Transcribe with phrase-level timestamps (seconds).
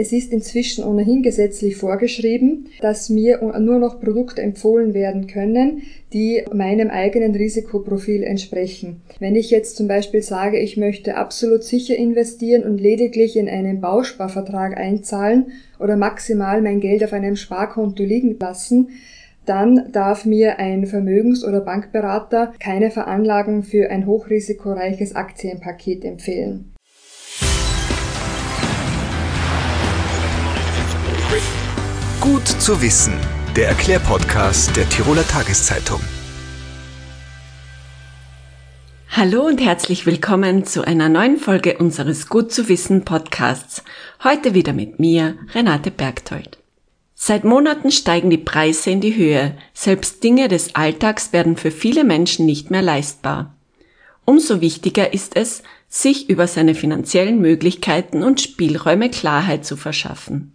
[0.00, 5.82] Es ist inzwischen ohnehin gesetzlich vorgeschrieben, dass mir nur noch Produkte empfohlen werden können,
[6.12, 9.02] die meinem eigenen Risikoprofil entsprechen.
[9.18, 13.80] Wenn ich jetzt zum Beispiel sage, ich möchte absolut sicher investieren und lediglich in einen
[13.80, 15.46] Bausparvertrag einzahlen
[15.80, 18.90] oder maximal mein Geld auf einem Sparkonto liegen lassen,
[19.46, 26.72] dann darf mir ein Vermögens- oder Bankberater keine Veranlagung für ein hochrisikoreiches Aktienpaket empfehlen.
[32.30, 33.14] Gut zu wissen,
[33.56, 35.98] der Erklärpodcast der Tiroler Tageszeitung.
[39.08, 43.82] Hallo und herzlich willkommen zu einer neuen Folge unseres Gut zu wissen Podcasts.
[44.22, 46.58] Heute wieder mit mir, Renate Bergtold.
[47.14, 49.56] Seit Monaten steigen die Preise in die Höhe.
[49.72, 53.54] Selbst Dinge des Alltags werden für viele Menschen nicht mehr leistbar.
[54.26, 60.52] Umso wichtiger ist es, sich über seine finanziellen Möglichkeiten und Spielräume Klarheit zu verschaffen.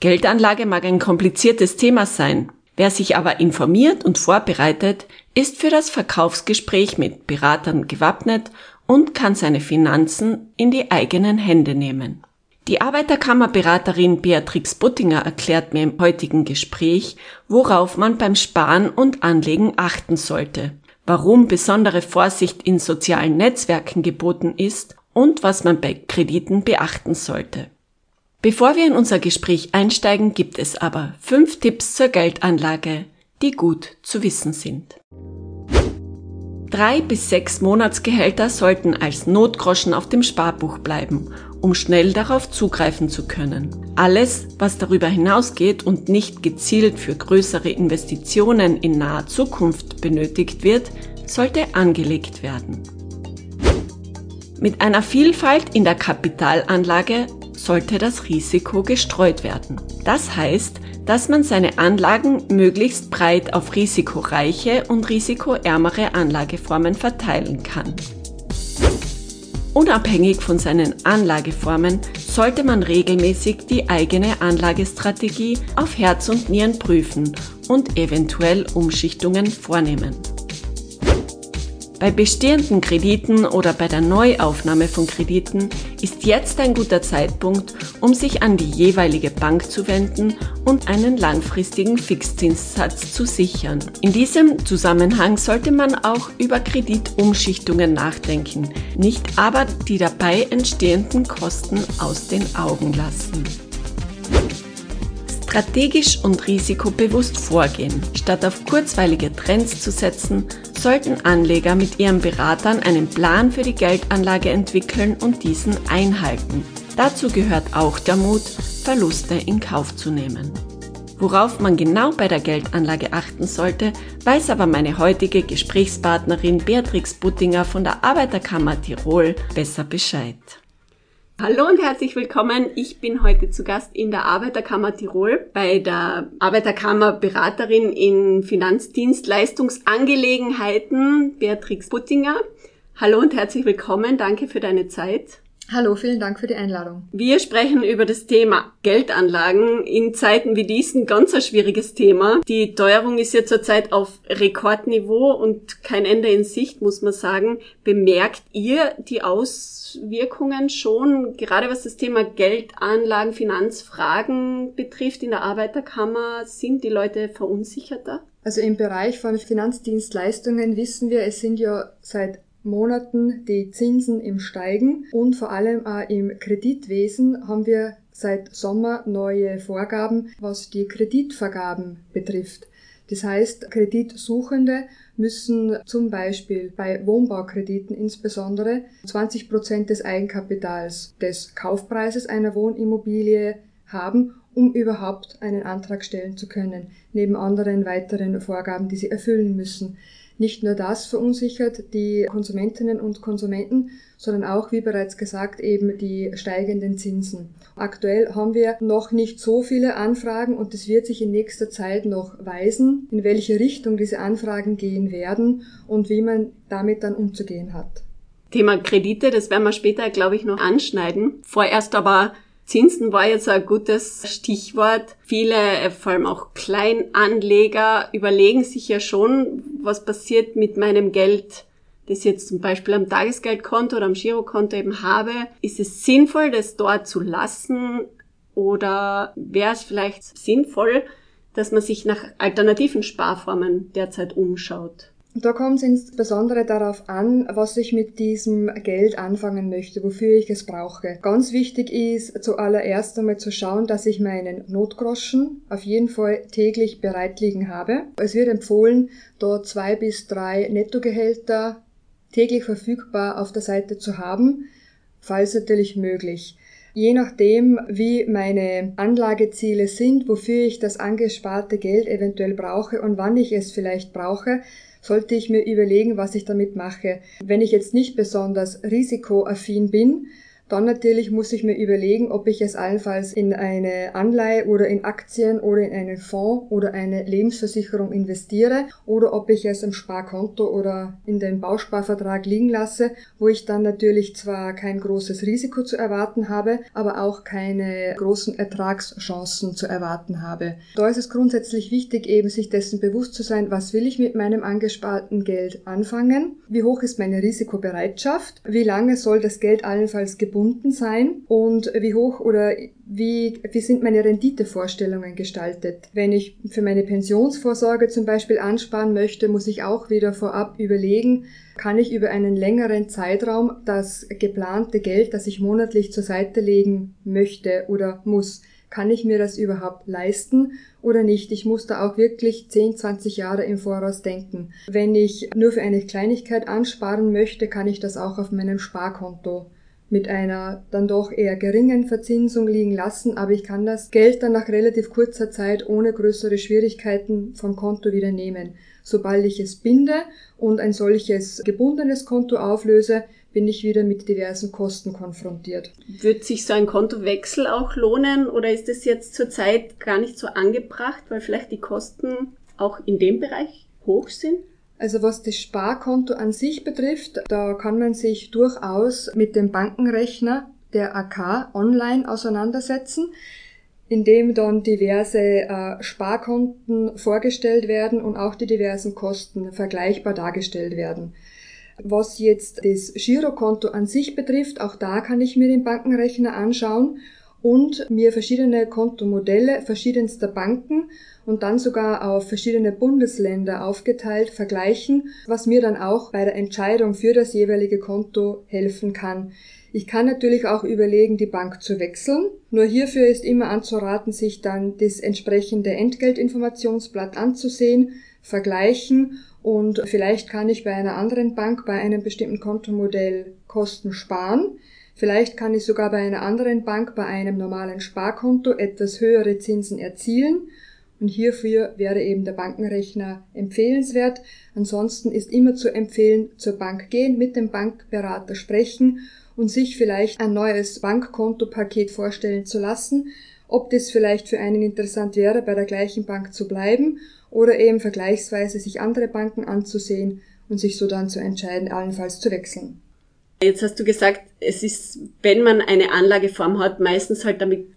[0.00, 2.52] Geldanlage mag ein kompliziertes Thema sein.
[2.76, 8.52] Wer sich aber informiert und vorbereitet, ist für das Verkaufsgespräch mit Beratern gewappnet
[8.86, 12.22] und kann seine Finanzen in die eigenen Hände nehmen.
[12.68, 17.16] Die Arbeiterkammerberaterin Beatrix Buttinger erklärt mir im heutigen Gespräch,
[17.48, 20.72] worauf man beim Sparen und Anlegen achten sollte,
[21.06, 27.70] warum besondere Vorsicht in sozialen Netzwerken geboten ist und was man bei Krediten beachten sollte.
[28.40, 33.04] Bevor wir in unser Gespräch einsteigen, gibt es aber fünf Tipps zur Geldanlage,
[33.42, 35.00] die gut zu wissen sind.
[36.70, 43.08] Drei bis sechs Monatsgehälter sollten als Notgroschen auf dem Sparbuch bleiben um schnell darauf zugreifen
[43.08, 43.70] zu können.
[43.96, 50.90] Alles, was darüber hinausgeht und nicht gezielt für größere Investitionen in naher Zukunft benötigt wird,
[51.26, 52.82] sollte angelegt werden.
[54.60, 57.26] Mit einer Vielfalt in der Kapitalanlage
[57.58, 59.80] sollte das Risiko gestreut werden.
[60.04, 67.94] Das heißt, dass man seine Anlagen möglichst breit auf risikoreiche und risikoärmere Anlageformen verteilen kann.
[69.74, 77.32] Unabhängig von seinen Anlageformen sollte man regelmäßig die eigene Anlagestrategie auf Herz und Nieren prüfen
[77.68, 80.16] und eventuell Umschichtungen vornehmen.
[81.98, 85.68] Bei bestehenden Krediten oder bei der Neuaufnahme von Krediten
[86.00, 91.16] ist jetzt ein guter Zeitpunkt, um sich an die jeweilige Bank zu wenden und einen
[91.16, 93.80] langfristigen Fixzinssatz zu sichern.
[94.00, 101.82] In diesem Zusammenhang sollte man auch über Kreditumschichtungen nachdenken, nicht aber die dabei entstehenden Kosten
[101.98, 103.67] aus den Augen lassen.
[105.58, 108.00] Strategisch und risikobewusst vorgehen.
[108.14, 110.46] Statt auf kurzweilige Trends zu setzen,
[110.78, 116.64] sollten Anleger mit ihren Beratern einen Plan für die Geldanlage entwickeln und diesen einhalten.
[116.96, 118.42] Dazu gehört auch der Mut,
[118.84, 120.52] Verluste in Kauf zu nehmen.
[121.18, 123.92] Worauf man genau bei der Geldanlage achten sollte,
[124.22, 130.36] weiß aber meine heutige Gesprächspartnerin Beatrix Buttinger von der Arbeiterkammer Tirol besser Bescheid.
[131.40, 132.66] Hallo und herzlich willkommen.
[132.74, 141.38] Ich bin heute zu Gast in der Arbeiterkammer Tirol bei der Arbeiterkammer Beraterin in Finanzdienstleistungsangelegenheiten
[141.38, 142.34] Beatrix Buttinger.
[142.96, 144.18] Hallo und herzlich willkommen.
[144.18, 145.38] Danke für deine Zeit.
[145.70, 147.02] Hallo, vielen Dank für die Einladung.
[147.12, 152.40] Wir sprechen über das Thema Geldanlagen in Zeiten wie diesen ganz ein schwieriges Thema.
[152.48, 157.58] Die Teuerung ist ja zurzeit auf Rekordniveau und kein Ende in Sicht, muss man sagen.
[157.84, 166.46] Bemerkt ihr die Auswirkungen schon, gerade was das Thema Geldanlagen, Finanzfragen betrifft in der Arbeiterkammer?
[166.46, 168.22] Sind die Leute verunsicherter?
[168.42, 172.38] Also im Bereich von Finanzdienstleistungen wissen wir, es sind ja seit
[172.68, 179.04] Monaten die Zinsen im Steigen und vor allem auch im Kreditwesen haben wir seit Sommer
[179.06, 182.66] neue Vorgaben, was die Kreditvergaben betrifft.
[183.10, 184.84] Das heißt, Kreditsuchende
[185.16, 193.56] müssen zum Beispiel bei Wohnbaukrediten insbesondere 20 Prozent des Eigenkapitals des Kaufpreises einer Wohnimmobilie
[193.86, 199.56] haben, um überhaupt einen Antrag stellen zu können, neben anderen weiteren Vorgaben, die sie erfüllen
[199.56, 199.96] müssen.
[200.38, 206.32] Nicht nur das verunsichert die Konsumentinnen und Konsumenten, sondern auch, wie bereits gesagt, eben die
[206.34, 207.50] steigenden Zinsen.
[207.76, 212.06] Aktuell haben wir noch nicht so viele Anfragen und es wird sich in nächster Zeit
[212.06, 217.74] noch weisen, in welche Richtung diese Anfragen gehen werden und wie man damit dann umzugehen
[217.74, 218.02] hat.
[218.50, 221.34] Thema Kredite, das werden wir später, glaube ich, noch anschneiden.
[221.42, 222.32] Vorerst aber
[222.68, 225.16] Zinsen war jetzt ein gutes Stichwort.
[225.24, 231.64] Viele, äh, vor allem auch Kleinanleger, überlegen sich ja schon, was passiert mit meinem Geld,
[232.06, 235.32] das jetzt zum Beispiel am Tagesgeldkonto oder am Girokonto eben habe.
[235.62, 238.06] Ist es sinnvoll, das dort zu lassen?
[238.58, 241.04] oder wäre es vielleicht sinnvoll,
[241.54, 245.12] dass man sich nach alternativen Sparformen derzeit umschaut?
[245.40, 250.50] Da kommt es insbesondere darauf an, was ich mit diesem Geld anfangen möchte, wofür ich
[250.50, 251.18] es brauche.
[251.22, 257.00] Ganz wichtig ist zuallererst einmal zu schauen, dass ich meinen Notgroschen auf jeden Fall täglich
[257.00, 258.02] bereit liegen habe.
[258.20, 261.82] Es wird empfohlen, dort zwei bis drei Nettogehälter
[262.32, 264.64] täglich verfügbar auf der Seite zu haben,
[265.20, 266.56] falls natürlich möglich.
[266.94, 273.36] Je nachdem, wie meine Anlageziele sind, wofür ich das angesparte Geld eventuell brauche und wann
[273.36, 274.62] ich es vielleicht brauche,
[275.08, 277.20] sollte ich mir überlegen, was ich damit mache.
[277.42, 280.28] Wenn ich jetzt nicht besonders risikoaffin bin,
[280.68, 285.04] dann natürlich muss ich mir überlegen, ob ich es allenfalls in eine Anleihe oder in
[285.04, 290.68] Aktien oder in einen Fonds oder eine Lebensversicherung investiere oder ob ich es im Sparkonto
[290.68, 295.96] oder in den Bausparvertrag liegen lasse, wo ich dann natürlich zwar kein großes Risiko zu
[295.96, 300.74] erwarten habe, aber auch keine großen Ertragschancen zu erwarten habe.
[300.96, 304.34] Da ist es grundsätzlich wichtig, eben sich dessen bewusst zu sein, was will ich mit
[304.34, 310.36] meinem angesparten Geld anfangen, wie hoch ist meine Risikobereitschaft, wie lange soll das Geld allenfalls
[310.36, 312.74] gebunden gebunden sein und wie hoch oder
[313.06, 316.08] wie, wie sind meine Renditevorstellungen gestaltet.
[316.12, 321.44] Wenn ich für meine Pensionsvorsorge zum Beispiel ansparen möchte, muss ich auch wieder vorab überlegen,
[321.76, 327.14] kann ich über einen längeren Zeitraum das geplante Geld, das ich monatlich zur Seite legen
[327.24, 330.72] möchte oder muss, kann ich mir das überhaupt leisten
[331.02, 331.52] oder nicht?
[331.52, 334.70] Ich muss da auch wirklich 10, 20 Jahre im Voraus denken.
[334.88, 339.70] Wenn ich nur für eine Kleinigkeit ansparen möchte, kann ich das auch auf meinem Sparkonto
[340.10, 344.52] mit einer dann doch eher geringen Verzinsung liegen lassen, aber ich kann das Geld dann
[344.52, 348.74] nach relativ kurzer Zeit ohne größere Schwierigkeiten vom Konto wieder nehmen.
[349.02, 350.14] Sobald ich es binde
[350.56, 355.92] und ein solches gebundenes Konto auflöse, bin ich wieder mit diversen Kosten konfrontiert.
[356.20, 360.48] Wird sich so ein Kontowechsel auch lohnen oder ist es jetzt zurzeit gar nicht so
[360.48, 364.58] angebracht, weil vielleicht die Kosten auch in dem Bereich hoch sind?
[364.98, 370.70] Also was das Sparkonto an sich betrifft, da kann man sich durchaus mit dem Bankenrechner
[370.92, 373.28] der AK online auseinandersetzen,
[374.08, 380.96] in dem dann diverse äh, Sparkonten vorgestellt werden und auch die diversen Kosten vergleichbar dargestellt
[380.96, 381.34] werden.
[382.02, 387.18] Was jetzt das Girokonto an sich betrifft, auch da kann ich mir den Bankenrechner anschauen
[387.60, 391.10] und mir verschiedene Kontomodelle verschiedenster Banken
[391.48, 397.14] und dann sogar auf verschiedene Bundesländer aufgeteilt vergleichen, was mir dann auch bei der Entscheidung
[397.14, 399.52] für das jeweilige Konto helfen kann.
[399.90, 402.48] Ich kann natürlich auch überlegen, die Bank zu wechseln.
[402.70, 410.68] Nur hierfür ist immer anzuraten, sich dann das entsprechende Entgeltinformationsblatt anzusehen, vergleichen und vielleicht kann
[410.68, 414.78] ich bei einer anderen Bank bei einem bestimmten Kontomodell Kosten sparen.
[415.14, 419.98] Vielleicht kann ich sogar bei einer anderen Bank bei einem normalen Sparkonto etwas höhere Zinsen
[419.98, 420.68] erzielen
[421.20, 424.40] und hierfür wäre eben der Bankenrechner empfehlenswert.
[424.74, 430.40] Ansonsten ist immer zu empfehlen, zur Bank gehen, mit dem Bankberater sprechen und sich vielleicht
[430.40, 433.32] ein neues Bankkontopaket vorstellen zu lassen,
[433.66, 437.18] ob das vielleicht für einen interessant wäre, bei der gleichen Bank zu bleiben
[437.50, 442.50] oder eben vergleichsweise sich andere Banken anzusehen und sich so dann zu entscheiden, allenfalls zu
[442.50, 443.00] wechseln.
[443.60, 447.88] Jetzt hast du gesagt, es ist, wenn man eine Anlageform hat, meistens halt damit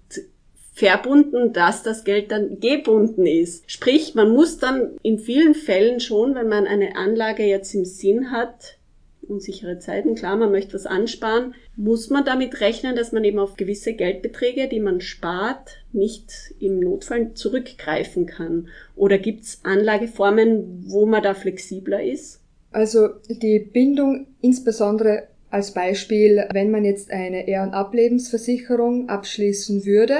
[0.81, 3.69] verbunden, dass das Geld dann gebunden ist.
[3.69, 8.31] Sprich, man muss dann in vielen Fällen schon, wenn man eine Anlage jetzt im Sinn
[8.31, 8.77] hat,
[9.21, 13.57] unsichere Zeiten, klar, man möchte was ansparen, muss man damit rechnen, dass man eben auf
[13.57, 18.67] gewisse Geldbeträge, die man spart, nicht im Notfall zurückgreifen kann.
[18.95, 22.39] Oder gibt es Anlageformen, wo man da flexibler ist?
[22.71, 30.15] Also die Bindung insbesondere als Beispiel, wenn man jetzt eine Ehr- und Ablebensversicherung abschließen würde,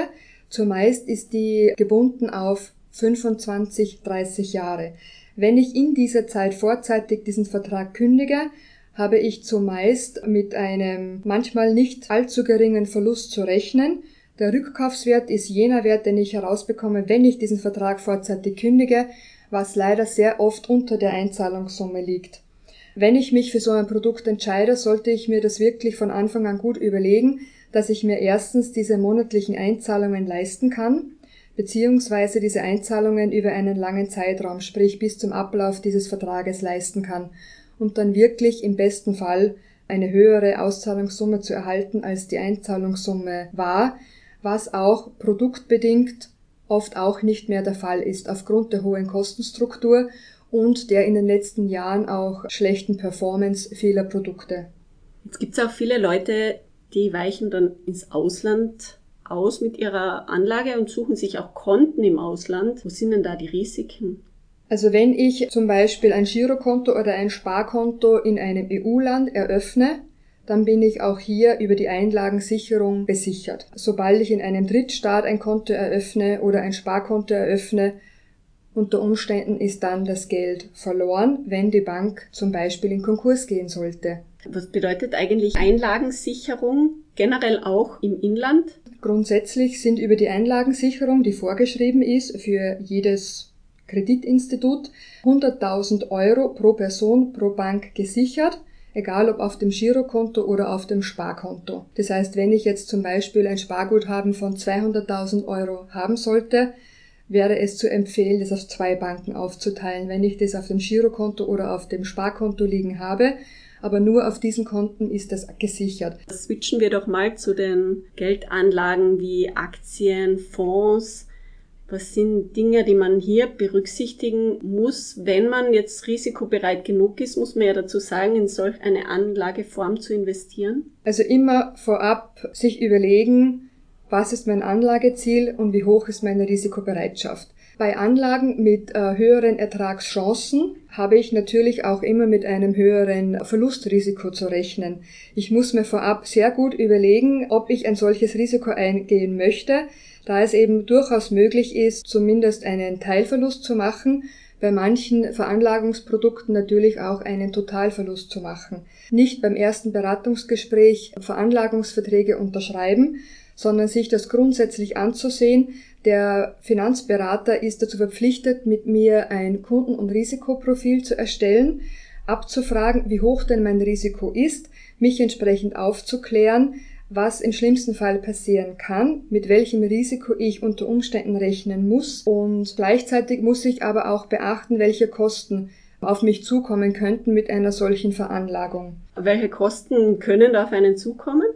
[0.52, 4.92] Zumeist ist die gebunden auf 25, 30 Jahre.
[5.34, 8.50] Wenn ich in dieser Zeit vorzeitig diesen Vertrag kündige,
[8.92, 14.02] habe ich zumeist mit einem manchmal nicht allzu geringen Verlust zu rechnen.
[14.38, 19.06] Der Rückkaufswert ist jener Wert, den ich herausbekomme, wenn ich diesen Vertrag vorzeitig kündige,
[19.48, 22.42] was leider sehr oft unter der Einzahlungssumme liegt.
[22.94, 26.46] Wenn ich mich für so ein Produkt entscheide, sollte ich mir das wirklich von Anfang
[26.46, 27.40] an gut überlegen,
[27.72, 31.12] dass ich mir erstens diese monatlichen Einzahlungen leisten kann,
[31.56, 37.30] beziehungsweise diese Einzahlungen über einen langen Zeitraum, sprich bis zum Ablauf dieses Vertrages leisten kann
[37.78, 39.56] und dann wirklich im besten Fall
[39.88, 43.98] eine höhere Auszahlungssumme zu erhalten, als die Einzahlungssumme war,
[44.40, 46.30] was auch produktbedingt
[46.68, 50.08] oft auch nicht mehr der Fall ist aufgrund der hohen Kostenstruktur
[50.50, 54.68] und der in den letzten Jahren auch schlechten Performance vieler Produkte.
[55.24, 56.60] Jetzt gibt es auch viele Leute,
[56.94, 62.18] die weichen dann ins Ausland aus mit ihrer Anlage und suchen sich auch Konten im
[62.18, 62.84] Ausland.
[62.84, 64.22] Wo sind denn da die Risiken?
[64.68, 70.00] Also wenn ich zum Beispiel ein Girokonto oder ein Sparkonto in einem EU-Land eröffne,
[70.46, 73.66] dann bin ich auch hier über die Einlagensicherung besichert.
[73.74, 77.94] Sobald ich in einem Drittstaat ein Konto eröffne oder ein Sparkonto eröffne,
[78.74, 83.68] unter Umständen ist dann das Geld verloren, wenn die Bank zum Beispiel in Konkurs gehen
[83.68, 84.20] sollte.
[84.44, 88.80] Was bedeutet eigentlich Einlagensicherung generell auch im Inland?
[89.00, 93.52] Grundsätzlich sind über die Einlagensicherung, die vorgeschrieben ist für jedes
[93.86, 94.90] Kreditinstitut,
[95.24, 98.60] 100.000 Euro pro Person pro Bank gesichert
[98.94, 101.86] egal ob auf dem Girokonto oder auf dem Sparkonto.
[101.94, 106.74] Das heißt, wenn ich jetzt zum Beispiel ein Sparguthaben von 200.000 Euro haben sollte,
[107.28, 110.08] wäre es zu empfehlen, das auf zwei Banken aufzuteilen.
[110.08, 113.34] Wenn ich das auf dem Girokonto oder auf dem Sparkonto liegen habe,
[113.82, 116.18] aber nur auf diesen Konten ist das gesichert.
[116.30, 121.26] Switchen wir doch mal zu den Geldanlagen wie Aktien, Fonds.
[121.88, 127.54] Was sind Dinge, die man hier berücksichtigen muss, wenn man jetzt risikobereit genug ist, muss
[127.54, 130.84] man ja dazu sagen, in solch eine Anlageform zu investieren?
[131.04, 133.68] Also immer vorab sich überlegen,
[134.08, 137.48] was ist mein Anlageziel und wie hoch ist meine Risikobereitschaft.
[137.78, 144.30] Bei Anlagen mit äh, höheren Ertragschancen habe ich natürlich auch immer mit einem höheren Verlustrisiko
[144.30, 145.00] zu rechnen.
[145.34, 149.84] Ich muss mir vorab sehr gut überlegen, ob ich ein solches Risiko eingehen möchte,
[150.26, 154.24] da es eben durchaus möglich ist, zumindest einen Teilverlust zu machen,
[154.60, 158.82] bei manchen Veranlagungsprodukten natürlich auch einen Totalverlust zu machen.
[159.10, 163.16] Nicht beim ersten Beratungsgespräch Veranlagungsverträge unterschreiben,
[163.56, 165.74] sondern sich das grundsätzlich anzusehen.
[166.04, 171.82] Der Finanzberater ist dazu verpflichtet, mit mir ein Kunden- und Risikoprofil zu erstellen,
[172.26, 174.68] abzufragen, wie hoch denn mein Risiko ist,
[174.98, 176.74] mich entsprechend aufzuklären,
[177.08, 182.74] was im schlimmsten Fall passieren kann, mit welchem Risiko ich unter Umständen rechnen muss und
[182.74, 188.12] gleichzeitig muss ich aber auch beachten, welche Kosten auf mich zukommen könnten mit einer solchen
[188.12, 188.96] Veranlagung.
[189.14, 191.46] Welche Kosten können da auf einen zukommen?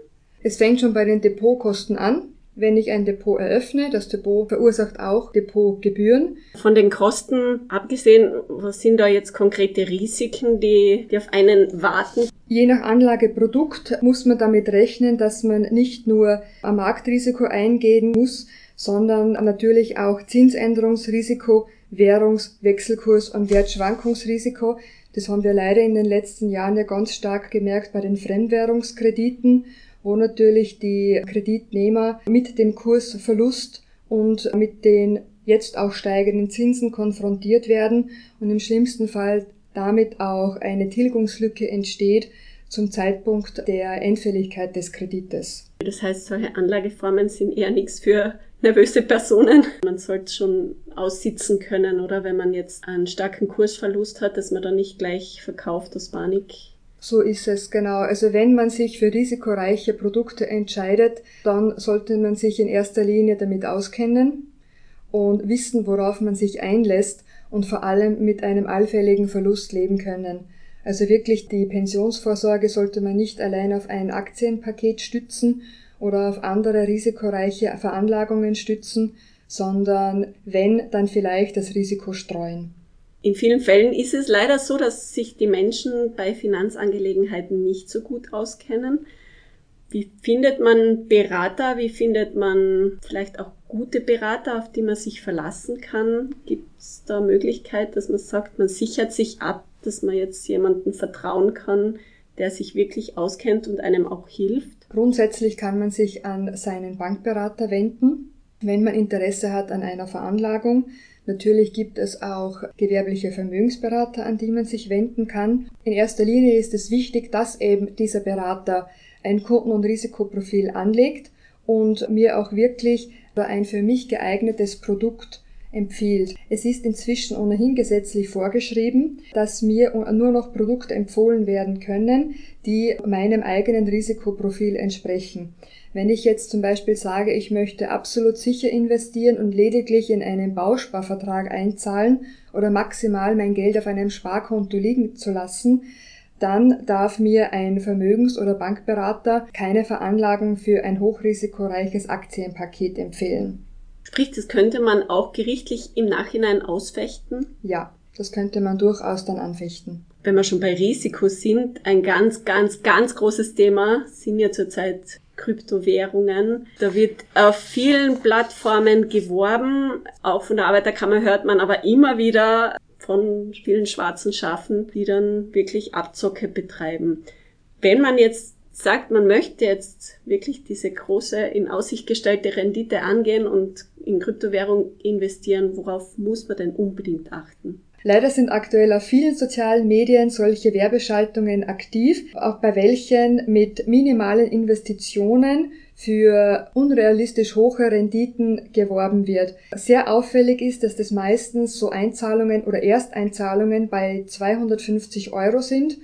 [0.43, 2.23] Es fängt schon bei den Depotkosten an
[2.57, 3.91] wenn ich ein Depot eröffne.
[3.93, 6.39] Das Depot verursacht auch Depotgebühren.
[6.57, 12.29] Von den Kosten abgesehen, was sind da jetzt konkrete Risiken, die, die auf einen warten?
[12.49, 18.47] Je nach Anlageprodukt muss man damit rechnen, dass man nicht nur am Marktrisiko eingehen muss,
[18.75, 24.79] sondern natürlich auch Zinsänderungsrisiko, Währungs-, Wechselkurs- und Wertschwankungsrisiko.
[25.15, 29.65] Das haben wir leider in den letzten Jahren ja ganz stark gemerkt bei den Fremdwährungskrediten
[30.07, 37.69] wo natürlich die Kreditnehmer mit dem Kursverlust und mit den jetzt auch steigenden Zinsen konfrontiert
[37.69, 42.31] werden und im schlimmsten Fall damit auch eine Tilgungslücke entsteht
[42.69, 45.73] zum Zeitpunkt der Endfälligkeit des Kredites.
[45.81, 49.65] Das heißt, solche Anlageformen sind eher nichts für nervöse Personen.
[49.85, 54.63] Man sollte schon aussitzen können, oder wenn man jetzt einen starken Kursverlust hat, dass man
[54.63, 56.76] dann nicht gleich verkauft aus Panik
[57.09, 57.99] so ist es, genau.
[57.99, 63.37] Also wenn man sich für risikoreiche Produkte entscheidet, dann sollte man sich in erster Linie
[63.37, 64.51] damit auskennen
[65.13, 70.47] und wissen, worauf man sich einlässt und vor allem mit einem allfälligen Verlust leben können.
[70.85, 75.63] Also wirklich die Pensionsvorsorge sollte man nicht allein auf ein Aktienpaket stützen
[76.01, 79.15] oder auf andere risikoreiche Veranlagungen stützen,
[79.47, 82.75] sondern wenn, dann vielleicht das Risiko streuen.
[83.27, 88.01] In vielen Fällen ist es leider so, dass sich die Menschen bei Finanzangelegenheiten nicht so
[88.01, 89.01] gut auskennen.
[89.91, 91.77] Wie findet man Berater?
[91.77, 96.37] Wie findet man vielleicht auch gute Berater, auf die man sich verlassen kann?
[96.47, 100.93] Gibt es da Möglichkeit, dass man sagt, man sichert sich ab, dass man jetzt jemanden
[100.93, 101.99] vertrauen kann,
[102.39, 104.89] der sich wirklich auskennt und einem auch hilft?
[104.89, 110.91] Grundsätzlich kann man sich an seinen Bankberater wenden, wenn man Interesse hat an einer Veranlagung.
[111.27, 115.69] Natürlich gibt es auch gewerbliche Vermögensberater, an die man sich wenden kann.
[115.85, 118.89] In erster Linie ist es wichtig, dass eben dieser Berater
[119.25, 121.33] ein Kunden- und Risikoprofil anlegt
[121.67, 125.43] und mir auch wirklich ein für mich geeignetes Produkt
[125.73, 126.35] empfiehlt.
[126.49, 132.97] Es ist inzwischen ohnehin gesetzlich vorgeschrieben, dass mir nur noch Produkte empfohlen werden können, die
[133.05, 135.55] meinem eigenen Risikoprofil entsprechen.
[135.93, 140.55] Wenn ich jetzt zum Beispiel sage, ich möchte absolut sicher investieren und lediglich in einen
[140.55, 145.83] Bausparvertrag einzahlen oder maximal mein Geld auf einem Sparkonto liegen zu lassen,
[146.39, 153.66] dann darf mir ein Vermögens- oder Bankberater keine Veranlagung für ein hochrisikoreiches Aktienpaket empfehlen.
[154.17, 157.49] Sprich, das könnte man auch gerichtlich im Nachhinein ausfechten?
[157.63, 160.07] Ja, das könnte man durchaus dann anfechten.
[160.25, 165.21] Wenn wir schon bei Risiko sind, ein ganz, ganz, ganz großes Thema sind ja zurzeit
[165.37, 166.67] Kryptowährungen.
[166.79, 170.03] Da wird auf vielen Plattformen geworben.
[170.23, 175.53] Auch von der Arbeiterkammer hört man aber immer wieder von vielen schwarzen Schafen, die dann
[175.55, 177.23] wirklich Abzocke betreiben.
[177.83, 183.47] Wenn man jetzt sagt, man möchte jetzt wirklich diese große in Aussicht gestellte Rendite angehen
[183.47, 187.81] und in Kryptowährung investieren, worauf muss man denn unbedingt achten?
[188.03, 194.47] Leider sind aktuell auf vielen sozialen Medien solche Werbeschaltungen aktiv, auch bei welchen mit minimalen
[194.47, 199.57] Investitionen für unrealistisch hohe Renditen geworben wird.
[199.75, 205.97] Sehr auffällig ist, dass das meistens so Einzahlungen oder Ersteinzahlungen bei 250 Euro sind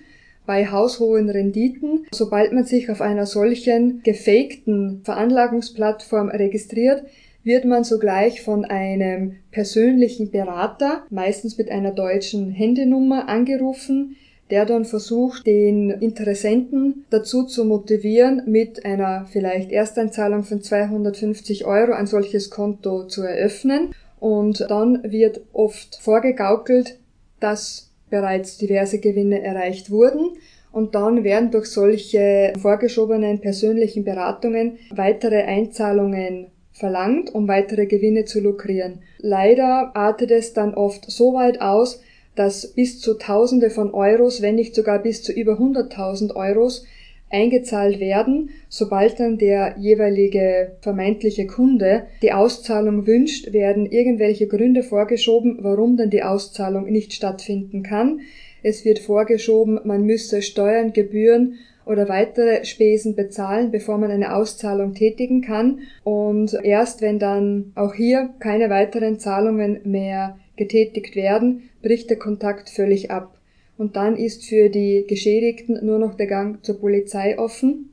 [0.47, 2.07] bei haushohen Renditen.
[2.13, 7.05] Sobald man sich auf einer solchen gefakten Veranlagungsplattform registriert,
[7.45, 14.17] wird man sogleich von einem persönlichen Berater, meistens mit einer deutschen Handynummer, angerufen,
[14.51, 21.93] der dann versucht, den Interessenten dazu zu motivieren, mit einer vielleicht Ersteinzahlung von 250 Euro
[21.93, 23.95] ein solches Konto zu eröffnen.
[24.21, 26.99] Und dann wird oft vorgegaukelt,
[27.41, 30.37] dass bereits diverse Gewinne erreicht wurden.
[30.71, 38.41] Und dann werden durch solche vorgeschobenen persönlichen Beratungen weitere Einzahlungen verlangt, um weitere Gewinne zu
[38.41, 39.01] lukrieren.
[39.19, 42.01] Leider artet es dann oft so weit aus,
[42.35, 46.85] dass bis zu Tausende von Euros, wenn nicht sogar bis zu über 100.000 Euros
[47.33, 55.59] eingezahlt werden, sobald dann der jeweilige vermeintliche Kunde die Auszahlung wünscht, werden irgendwelche Gründe vorgeschoben,
[55.63, 58.21] warum dann die Auszahlung nicht stattfinden kann.
[58.63, 64.95] Es wird vorgeschoben, man müsse Steuern, Gebühren oder weitere Spesen bezahlen, bevor man eine Auszahlung
[64.95, 65.81] tätigen kann.
[66.05, 72.71] Und erst wenn dann auch hier keine weiteren Zahlungen mehr getätigt werden, bricht der Kontakt
[72.71, 73.37] völlig ab
[73.83, 77.91] und dann ist für die Geschädigten nur noch der Gang zur Polizei offen,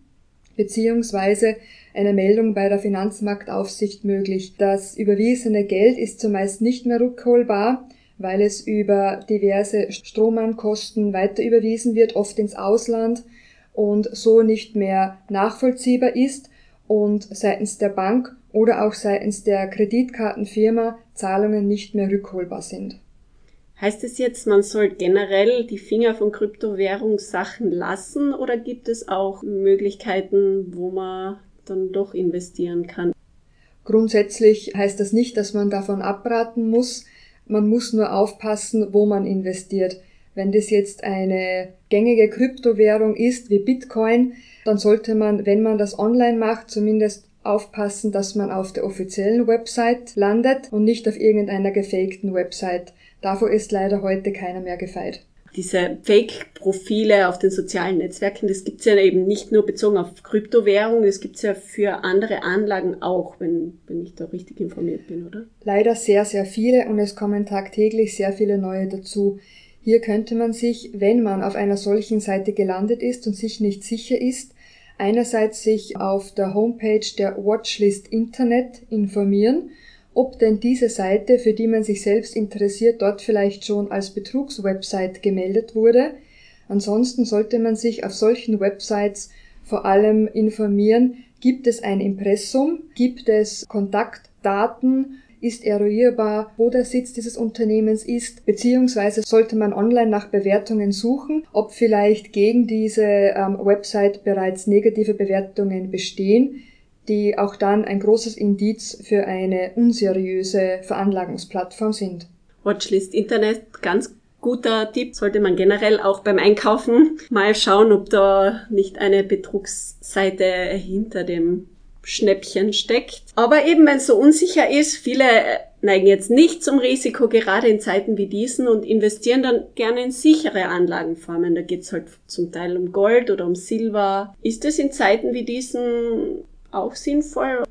[0.56, 1.56] beziehungsweise
[1.96, 4.54] eine Meldung bei der Finanzmarktaufsicht möglich.
[4.56, 11.96] Das überwiesene Geld ist zumeist nicht mehr rückholbar, weil es über diverse Stromankosten weiter überwiesen
[11.96, 13.24] wird, oft ins Ausland
[13.74, 16.52] und so nicht mehr nachvollziehbar ist
[16.88, 23.00] und seitens der Bank oder auch seitens der Kreditkartenfirma Zahlungen nicht mehr rückholbar sind.
[23.82, 29.42] Heißt es jetzt, man soll generell die Finger von Kryptowährungssachen lassen oder gibt es auch
[29.42, 33.14] Möglichkeiten, wo man dann doch investieren kann?
[33.86, 37.06] Grundsätzlich heißt das nicht, dass man davon abraten muss.
[37.46, 40.02] Man muss nur aufpassen, wo man investiert.
[40.36, 44.34] Wenn das jetzt eine gängige Kryptowährung ist wie Bitcoin,
[44.66, 49.48] dann sollte man, wenn man das online macht, zumindest aufpassen, dass man auf der offiziellen
[49.48, 52.94] Website landet und nicht auf irgendeiner gefakten Website.
[53.22, 55.22] Davor ist leider heute keiner mehr gefeit.
[55.56, 61.04] Diese Fake-Profile auf den sozialen Netzwerken, das gibt's ja eben nicht nur bezogen auf Kryptowährungen,
[61.04, 65.46] das gibt's ja für andere Anlagen auch, wenn, wenn ich da richtig informiert bin, oder?
[65.64, 69.40] Leider sehr, sehr viele und es kommen tagtäglich sehr viele neue dazu.
[69.82, 73.84] Hier könnte man sich, wenn man auf einer solchen Seite gelandet ist und sich nicht
[73.84, 74.54] sicher ist,
[75.00, 79.72] einerseits sich auf der Homepage der Watchlist Internet informieren
[80.14, 85.22] ob denn diese Seite, für die man sich selbst interessiert, dort vielleicht schon als Betrugswebsite
[85.22, 86.12] gemeldet wurde.
[86.68, 89.30] Ansonsten sollte man sich auf solchen Websites
[89.64, 97.14] vor allem informieren, gibt es ein Impressum, gibt es Kontaktdaten, ist eruierbar, wo der Sitz
[97.14, 103.58] dieses Unternehmens ist, beziehungsweise sollte man online nach Bewertungen suchen, ob vielleicht gegen diese ähm,
[103.64, 106.64] Website bereits negative Bewertungen bestehen
[107.10, 112.28] die auch dann ein großes Indiz für eine unseriöse Veranlagungsplattform sind.
[112.64, 118.62] Watchlist Internet, ganz guter Tipp, sollte man generell auch beim Einkaufen mal schauen, ob da
[118.70, 121.68] nicht eine Betrugsseite hinter dem
[122.04, 123.24] Schnäppchen steckt.
[123.36, 125.26] Aber eben, wenn es so unsicher ist, viele
[125.82, 130.12] neigen jetzt nicht zum Risiko, gerade in Zeiten wie diesen und investieren dann gerne in
[130.12, 131.56] sichere Anlagenformen.
[131.56, 134.36] Da geht's halt zum Teil um Gold oder um Silber.
[134.42, 137.64] Ist es in Zeiten wie diesen auch sinnvoll.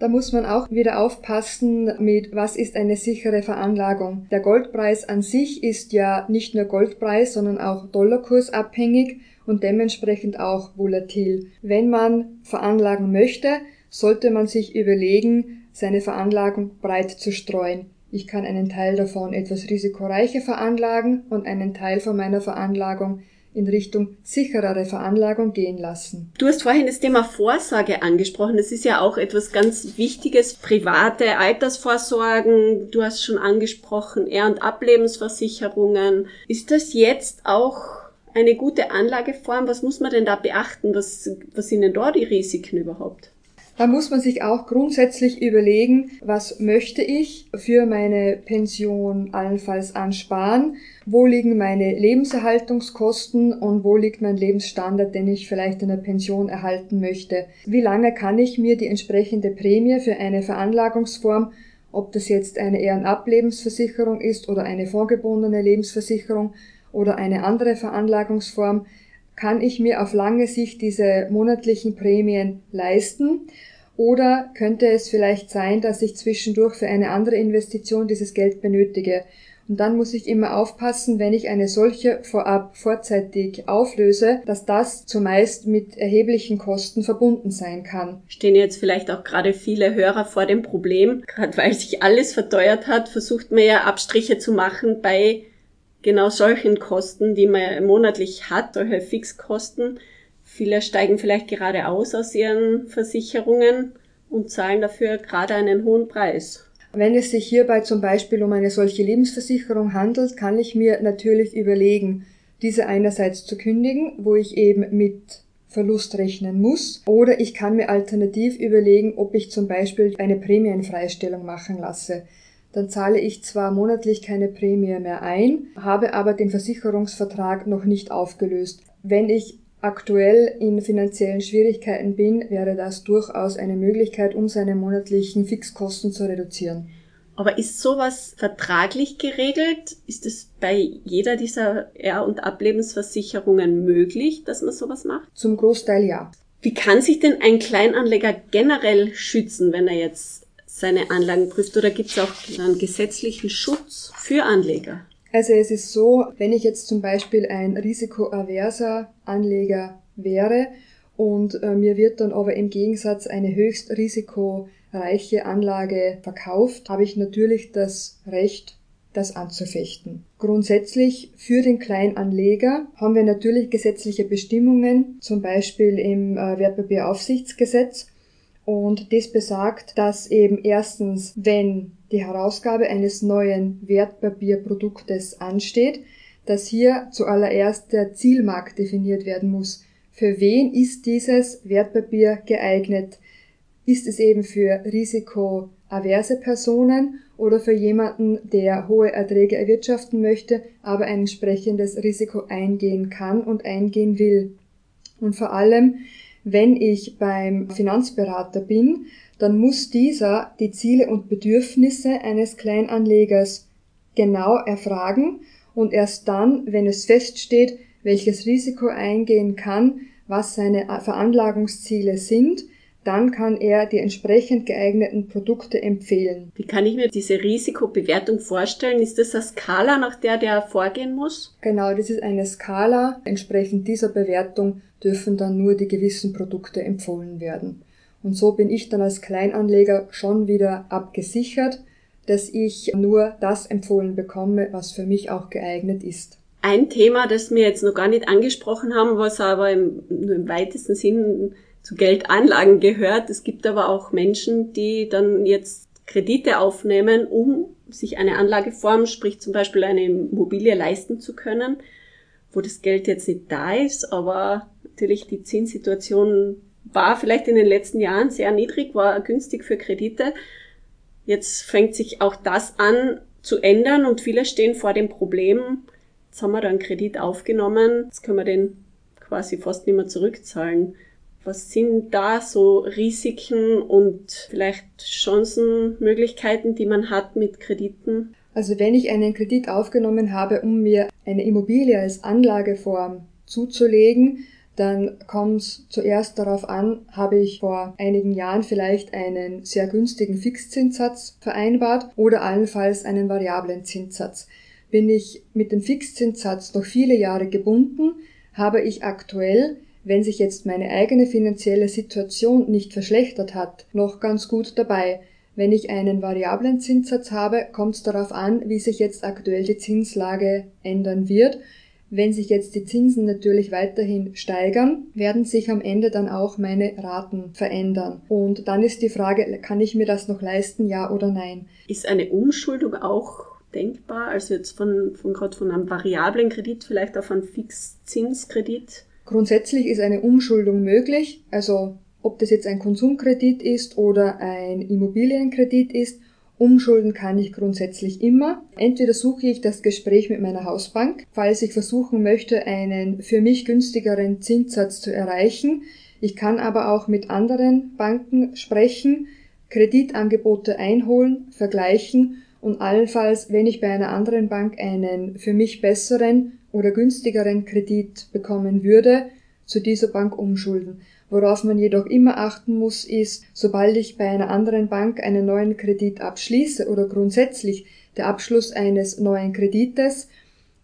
[0.00, 4.26] Da muss man auch wieder aufpassen mit, was ist eine sichere Veranlagung.
[4.30, 10.70] Der Goldpreis an sich ist ja nicht nur Goldpreis, sondern auch Dollarkursabhängig und dementsprechend auch
[10.76, 11.48] volatil.
[11.60, 13.48] Wenn man veranlagen möchte,
[13.90, 17.86] sollte man sich überlegen, seine Veranlagung breit zu streuen.
[18.10, 23.20] Ich kann einen Teil davon etwas risikoreicher veranlagen und einen Teil von meiner Veranlagung
[23.52, 26.32] in Richtung sicherere Veranlagung gehen lassen.
[26.38, 28.56] Du hast vorhin das Thema Vorsorge angesprochen.
[28.56, 30.54] Das ist ja auch etwas ganz Wichtiges.
[30.54, 36.28] Private Altersvorsorgen, du hast schon angesprochen, Ehr- und Ablebensversicherungen.
[36.46, 38.00] Ist das jetzt auch
[38.34, 39.66] eine gute Anlageform?
[39.66, 40.94] Was muss man denn da beachten?
[40.94, 43.32] Was, was sind denn da die Risiken überhaupt?
[43.80, 50.76] Da muss man sich auch grundsätzlich überlegen, was möchte ich für meine Pension allenfalls ansparen,
[51.06, 56.50] wo liegen meine Lebenserhaltungskosten und wo liegt mein Lebensstandard, den ich vielleicht in der Pension
[56.50, 57.46] erhalten möchte.
[57.64, 61.52] Wie lange kann ich mir die entsprechende Prämie für eine Veranlagungsform
[61.92, 66.52] ob das jetzt eine Ehrenablebensversicherung ist oder eine vorgebundene Lebensversicherung
[66.92, 68.86] oder eine andere Veranlagungsform,
[69.40, 73.48] kann ich mir auf lange Sicht diese monatlichen Prämien leisten?
[73.96, 79.24] Oder könnte es vielleicht sein, dass ich zwischendurch für eine andere Investition dieses Geld benötige?
[79.68, 85.06] Und dann muss ich immer aufpassen, wenn ich eine solche vorab vorzeitig auflöse, dass das
[85.06, 88.20] zumeist mit erheblichen Kosten verbunden sein kann.
[88.26, 92.88] Stehen jetzt vielleicht auch gerade viele Hörer vor dem Problem, gerade weil sich alles verteuert
[92.88, 95.44] hat, versucht man ja Abstriche zu machen bei
[96.02, 100.00] genau solchen Kosten, die man monatlich hat, solche Fixkosten.
[100.44, 103.92] Viele steigen vielleicht gerade aus aus ihren Versicherungen
[104.28, 106.64] und zahlen dafür gerade einen hohen Preis.
[106.92, 111.54] Wenn es sich hierbei zum Beispiel um eine solche Lebensversicherung handelt, kann ich mir natürlich
[111.54, 112.26] überlegen,
[112.62, 117.88] diese einerseits zu kündigen, wo ich eben mit Verlust rechnen muss, oder ich kann mir
[117.88, 122.24] alternativ überlegen, ob ich zum Beispiel eine Prämienfreistellung machen lasse.
[122.72, 128.10] Dann zahle ich zwar monatlich keine Prämie mehr ein, habe aber den Versicherungsvertrag noch nicht
[128.10, 128.82] aufgelöst.
[129.02, 135.46] Wenn ich aktuell in finanziellen Schwierigkeiten bin, wäre das durchaus eine Möglichkeit, um seine monatlichen
[135.46, 136.90] Fixkosten zu reduzieren.
[137.36, 139.96] Aber ist sowas vertraglich geregelt?
[140.06, 145.26] Ist es bei jeder dieser Er- und Ablebensversicherungen möglich, dass man sowas macht?
[145.34, 146.30] Zum Großteil ja.
[146.60, 150.39] Wie kann sich denn ein Kleinanleger generell schützen, wenn er jetzt
[150.80, 151.76] seine Anlagen prüft?
[151.76, 155.02] Oder gibt es auch einen gesetzlichen Schutz für Anleger?
[155.32, 160.66] Also es ist so, wenn ich jetzt zum Beispiel ein risikoaverser Anleger wäre
[161.16, 167.16] und äh, mir wird dann aber im Gegensatz eine höchst risikoreiche Anlage verkauft, habe ich
[167.16, 168.76] natürlich das Recht,
[169.12, 170.24] das anzufechten.
[170.38, 178.08] Grundsätzlich für den Kleinanleger haben wir natürlich gesetzliche Bestimmungen, zum Beispiel im äh, Wertpapieraufsichtsgesetz.
[178.64, 186.00] Und das besagt, dass eben erstens, wenn die Herausgabe eines neuen Wertpapierproduktes ansteht,
[186.46, 189.84] dass hier zuallererst der Zielmarkt definiert werden muss.
[190.10, 193.18] Für wen ist dieses Wertpapier geeignet?
[193.86, 201.06] Ist es eben für risikoaverse Personen oder für jemanden, der hohe Erträge erwirtschaften möchte, aber
[201.06, 204.56] ein entsprechendes Risiko eingehen kann und eingehen will?
[205.20, 205.96] Und vor allem,
[206.52, 209.06] wenn ich beim Finanzberater bin,
[209.38, 213.68] dann muss dieser die Ziele und Bedürfnisse eines Kleinanlegers
[214.14, 215.40] genau erfragen
[215.74, 222.64] und erst dann, wenn es feststeht, welches Risiko eingehen kann, was seine Veranlagungsziele sind,
[223.04, 226.52] dann kann er die entsprechend geeigneten Produkte empfehlen.
[226.54, 229.00] Wie kann ich mir diese Risikobewertung vorstellen?
[229.00, 231.56] Ist das eine Skala, nach der der vorgehen muss?
[231.62, 233.20] Genau, das ist eine Skala.
[233.24, 237.82] Entsprechend dieser Bewertung dürfen dann nur die gewissen Produkte empfohlen werden.
[238.22, 241.82] Und so bin ich dann als Kleinanleger schon wieder abgesichert,
[242.26, 246.36] dass ich nur das empfohlen bekomme, was für mich auch geeignet ist.
[246.62, 250.48] Ein Thema, das wir jetzt noch gar nicht angesprochen haben, was aber im, nur im
[250.48, 253.30] weitesten Sinn zu Geldanlagen gehört.
[253.30, 259.40] Es gibt aber auch Menschen, die dann jetzt Kredite aufnehmen, um sich eine Anlageform, sprich
[259.40, 261.78] zum Beispiel eine Immobilie leisten zu können,
[262.52, 267.66] wo das Geld jetzt nicht da ist, aber natürlich die Zinssituation war vielleicht in den
[267.66, 270.34] letzten Jahren sehr niedrig, war günstig für Kredite.
[271.26, 275.84] Jetzt fängt sich auch das an zu ändern und viele stehen vor dem Problem,
[276.30, 278.84] jetzt haben wir da einen Kredit aufgenommen, jetzt können wir den
[279.20, 280.96] quasi fast nicht mehr zurückzahlen.
[281.44, 288.34] Was sind da so Risiken und vielleicht Chancen, Möglichkeiten, die man hat mit Krediten?
[288.52, 294.44] Also wenn ich einen Kredit aufgenommen habe, um mir eine Immobilie als Anlageform zuzulegen,
[294.76, 300.36] dann kommt es zuerst darauf an, habe ich vor einigen Jahren vielleicht einen sehr günstigen
[300.36, 304.46] Fixzinssatz vereinbart oder allenfalls einen variablen Zinssatz.
[304.90, 308.14] Bin ich mit dem Fixzinssatz noch viele Jahre gebunden,
[308.54, 314.48] habe ich aktuell, wenn sich jetzt meine eigene finanzielle Situation nicht verschlechtert hat, noch ganz
[314.48, 315.20] gut dabei.
[315.56, 319.78] Wenn ich einen variablen Zinssatz habe, kommt es darauf an, wie sich jetzt aktuell die
[319.78, 321.58] Zinslage ändern wird
[322.10, 326.94] wenn sich jetzt die Zinsen natürlich weiterhin steigern, werden sich am Ende dann auch meine
[326.98, 328.20] Raten verändern.
[328.28, 331.66] Und dann ist die Frage, kann ich mir das noch leisten, ja oder nein?
[331.86, 334.26] Ist eine Umschuldung auch denkbar?
[334.26, 339.04] Also jetzt von, von gerade von einem variablen Kredit vielleicht auf einen Fixzinskredit?
[339.30, 341.44] Grundsätzlich ist eine Umschuldung möglich.
[341.52, 346.20] Also ob das jetzt ein Konsumkredit ist oder ein Immobilienkredit ist,
[346.58, 348.64] umschulden kann ich grundsätzlich immer.
[348.76, 353.64] Entweder suche ich das Gespräch mit meiner Hausbank, falls ich versuchen möchte, einen für mich
[353.66, 355.82] günstigeren Zinssatz zu erreichen.
[356.20, 359.28] Ich kann aber auch mit anderen Banken sprechen,
[359.68, 366.58] Kreditangebote einholen, vergleichen und allenfalls, wenn ich bei einer anderen Bank einen für mich besseren
[366.72, 369.26] oder günstigeren Kredit bekommen würde,
[369.66, 371.00] zu dieser Bank umschulden.
[371.30, 375.76] Worauf man jedoch immer achten muss, ist, sobald ich bei einer anderen Bank einen neuen
[375.76, 380.28] Kredit abschließe oder grundsätzlich der Abschluss eines neuen Kredites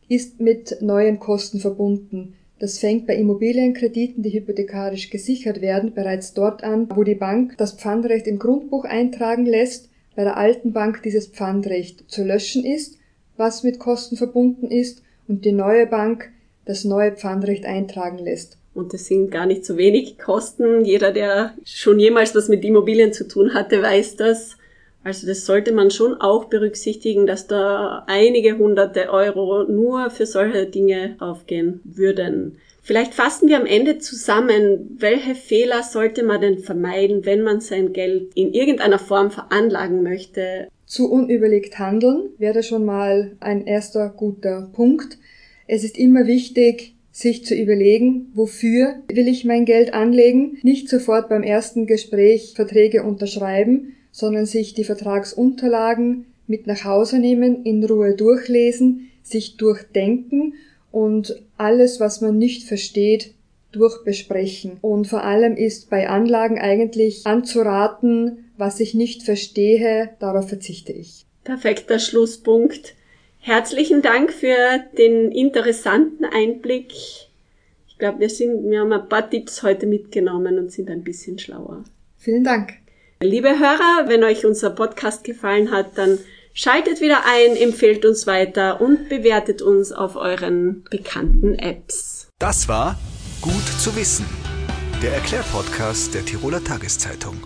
[0.09, 2.35] ist mit neuen Kosten verbunden.
[2.61, 7.73] Das fängt bei Immobilienkrediten, die hypothekarisch gesichert werden, bereits dort an, wo die Bank das
[7.73, 12.99] Pfandrecht im Grundbuch eintragen lässt, bei der alten Bank dieses Pfandrecht zu löschen ist,
[13.37, 16.31] was mit Kosten verbunden ist, und die neue Bank
[16.67, 18.59] das neue Pfandrecht eintragen lässt.
[18.75, 20.85] Und das sind gar nicht so wenig Kosten.
[20.85, 24.57] Jeder, der schon jemals was mit Immobilien zu tun hatte, weiß das.
[25.03, 30.67] Also das sollte man schon auch berücksichtigen, dass da einige hunderte Euro nur für solche
[30.67, 32.59] Dinge aufgehen würden.
[32.83, 37.93] Vielleicht fassen wir am Ende zusammen, welche Fehler sollte man denn vermeiden, wenn man sein
[37.93, 40.69] Geld in irgendeiner Form veranlagen möchte?
[40.87, 45.19] Zu unüberlegt handeln wäre schon mal ein erster guter Punkt.
[45.67, 51.29] Es ist immer wichtig, sich zu überlegen, wofür will ich mein Geld anlegen, nicht sofort
[51.29, 58.15] beim ersten Gespräch Verträge unterschreiben, sondern sich die Vertragsunterlagen mit nach Hause nehmen, in Ruhe
[58.15, 60.55] durchlesen, sich durchdenken
[60.93, 63.35] und alles, was man nicht versteht,
[63.73, 64.79] durchbesprechen.
[64.81, 71.27] Und vor allem ist bei Anlagen eigentlich anzuraten, was ich nicht verstehe, darauf verzichte ich.
[71.45, 72.95] Perfekter Schlusspunkt.
[73.39, 74.57] Herzlichen Dank für
[74.99, 76.93] den interessanten Einblick.
[77.89, 81.39] Ich glaube, wir sind, wir haben ein paar Tipps heute mitgenommen und sind ein bisschen
[81.39, 81.85] schlauer.
[82.19, 82.75] Vielen Dank.
[83.23, 86.19] Liebe Hörer, wenn euch unser Podcast gefallen hat, dann
[86.53, 92.29] schaltet wieder ein, empfehlt uns weiter und bewertet uns auf euren bekannten Apps.
[92.39, 92.99] Das war
[93.41, 94.27] Gut zu wissen,
[95.03, 97.37] der Erklärpodcast der Tiroler Tageszeitung.